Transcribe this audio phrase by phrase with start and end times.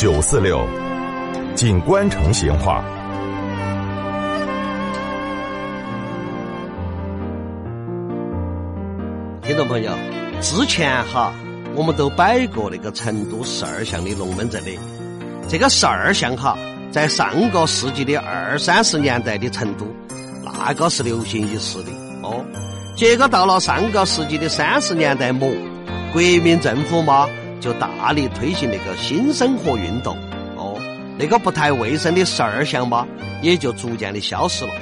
[0.00, 0.66] 九四六，
[1.54, 2.82] 锦官城闲话。
[9.42, 9.92] 听众朋友，
[10.40, 11.34] 之前哈，
[11.74, 14.70] 我们都摆过那个成都十二巷的龙门阵的。
[15.46, 16.56] 这个十二巷哈，
[16.90, 19.86] 在上个世纪的二三十年代的成都，
[20.42, 21.90] 那个是流行一时的
[22.22, 22.42] 哦。
[22.96, 25.50] 结果到了上个世纪的三十年代末，
[26.14, 27.28] 国民政府嘛，
[27.60, 30.16] 就大力推行那个新生活运动
[30.56, 30.80] 哦。
[31.18, 33.06] 那个不太卫生的十二项嘛，
[33.42, 34.72] 也就逐渐的消失了。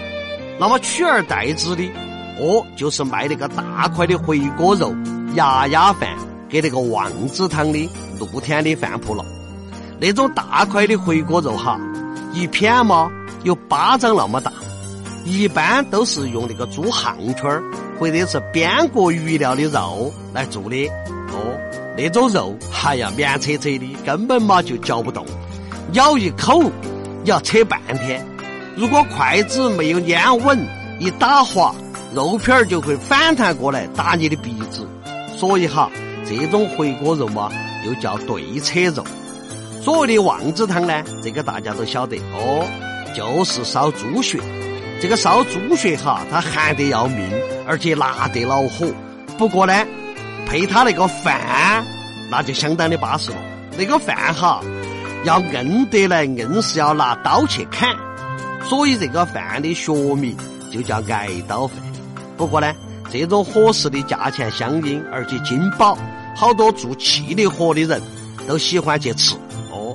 [0.59, 1.91] 那么取而代之的。
[2.41, 4.95] 哦，就是卖那个大块的回锅肉、
[5.35, 6.09] 鸭鸭饭，
[6.49, 9.25] 给那个旺子汤的露天的饭铺了。
[9.99, 11.81] 那种大块的回锅肉哈，
[12.33, 13.11] 一片嘛
[13.43, 14.53] 有巴掌那么大，
[15.25, 17.61] 一般都是用那个猪项圈儿
[17.99, 20.89] 或者是边角鱼料的肉来做的。
[21.39, 21.57] 哦，
[21.97, 25.25] 那种肉，哎呀，绵扯扯的，根本嘛就嚼不动，
[25.93, 28.25] 咬一口你要扯半天。
[28.77, 30.59] 如果筷子没有粘稳，
[30.99, 31.75] 一打滑。
[32.15, 34.89] 肉片儿就会反弹过来打你的鼻子，
[35.37, 35.91] 所以哈，
[36.27, 37.53] 这种回锅肉嘛，
[37.85, 39.05] 又叫对车肉。
[39.83, 42.67] 所谓的旺子汤呢，这个大家都晓得哦，
[43.15, 44.39] 就是烧猪血。
[45.03, 47.31] 这个烧猪血哈，它寒得要命，
[47.67, 48.87] 而且辣得恼火。
[49.37, 49.75] 不过呢，
[50.49, 51.85] 配他那个饭，
[52.31, 53.37] 那就相当的巴适了。
[53.77, 54.63] 那个饭哈，
[55.25, 57.95] 要硬得来，硬是要拿刀去砍。
[58.65, 60.35] 所以这个饭的学名
[60.73, 61.77] 就叫挨刀饭。
[62.39, 62.75] 不过呢，
[63.13, 65.99] 这种伙食的价钱相应，而且金饱，
[66.35, 68.01] 好多做气力活的人
[68.47, 69.37] 都喜欢去吃。
[69.71, 69.95] 哦，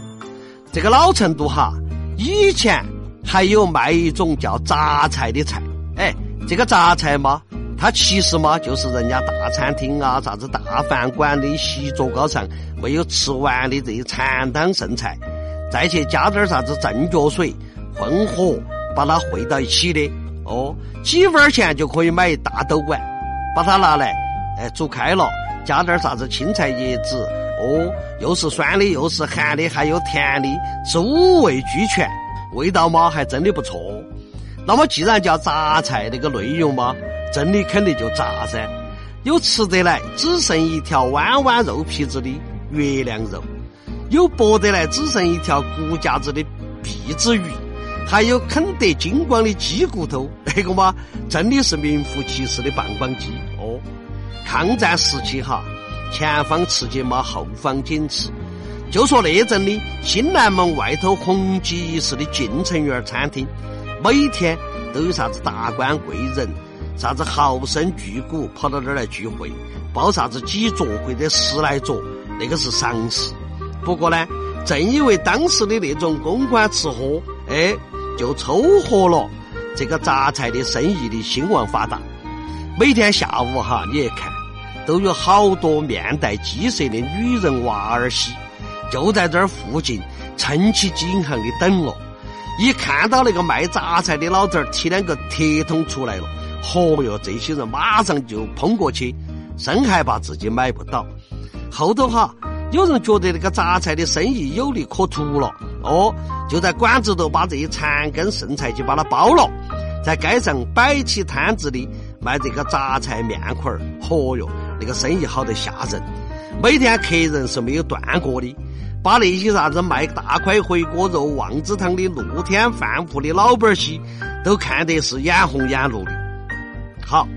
[0.72, 1.74] 这个老成都哈，
[2.16, 2.80] 以前
[3.26, 5.60] 还有卖一种叫杂菜的菜。
[5.98, 6.14] 哎，
[6.48, 7.42] 这个杂菜嘛，
[7.84, 12.48] 它其实嘛就是人家大餐厅啊、啥子大饭馆的席桌高上
[12.82, 15.18] 没有吃完的这些残汤剩菜，
[15.70, 17.54] 再去加点啥子正脚水，
[17.94, 18.58] 混合
[18.96, 20.10] 把它汇到一起的。
[20.46, 20.74] 哦，
[21.04, 23.02] 几分钱就可以买一大兜碗，
[23.54, 24.14] 把它拿来，
[24.58, 25.28] 哎，煮开了，
[25.66, 27.28] 加点啥子青菜叶子，
[27.60, 27.92] 哦，
[28.22, 30.48] 又是酸的，又是咸的，还有甜的，
[30.86, 32.10] 是五味俱全，
[32.54, 33.78] 味道嘛还真的不错。
[34.66, 36.96] 那么既然叫杂菜，那个内容嘛，
[37.34, 38.70] 真的肯定就炸噻。
[39.24, 42.30] 有吃得来只剩一条弯弯肉皮子的
[42.72, 43.44] 月亮肉，
[44.10, 46.44] 有剥得来只剩一条骨架子的
[46.84, 47.42] 壁纸鱼。
[48.06, 50.94] 还有啃得精光的鸡骨头，那个嘛，
[51.30, 53.28] 真的是名副其实的棒棒鸡
[53.58, 53.80] 哦。
[54.46, 55.64] 抗战时期哈，
[56.12, 58.30] 前方吃鸡嘛，后方紧吃。
[58.92, 63.48] 就说那阵的新南门外头红极一时的晋城园餐厅，
[64.04, 64.56] 每天
[64.94, 66.48] 都有啥子达官贵人、
[66.98, 69.52] 啥子豪生巨贾跑到这儿来聚会，
[69.94, 72.02] 包啥子几桌或者十来桌，
[72.40, 73.34] 那个是常事。
[73.84, 74.28] 不过呢，
[74.66, 77.76] 正因为当时的那种公关吃喝，哎。
[78.16, 79.28] 就凑合了
[79.76, 82.00] 这个杂菜的生意的兴旺发达，
[82.80, 84.32] 每天下午哈，你一看
[84.86, 88.32] 都有好多面带饥色的女人娃儿些，
[88.92, 90.00] 就在这儿附近
[90.38, 91.98] 撑起颈项的等了。
[92.60, 96.28] 一看到那个卖杂菜的老头提两个铁桶出来了，
[96.64, 99.14] 嚯哟，这些人马上就冲过去，
[99.58, 101.06] 生害怕自己买不到。
[101.70, 102.34] 后头哈，
[102.72, 105.54] 有人觉得那个杂菜的生意有利可图了，
[105.84, 106.14] 哦。
[106.50, 109.50] 就在馆子头把这些残羹剩菜就把它包了，
[110.06, 111.88] 在街上摆起摊子的
[112.22, 114.48] 卖这个杂菜面块儿，嚯哟，
[114.80, 116.02] 那个生意好得吓人，
[116.62, 118.56] 每天客人是没有断过的，
[119.02, 124.00] 把那些啥子卖大块回锅肉、旺子汤的露天饭铺的老板儿些
[124.44, 126.23] 都看得是眼红眼绿的。
[127.06, 127.28] 好，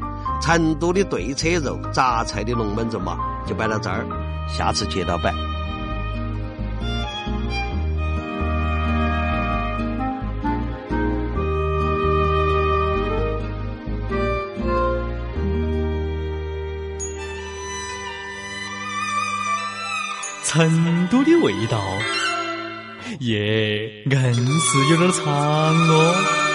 [0.41, 4.07] 成都的对车肉杂菜的龙门阵嘛，就摆到这儿，
[4.49, 5.35] 下次接着摆。
[20.45, 21.79] 成都的味道，
[23.21, 26.46] 耶，硬是有点长哦。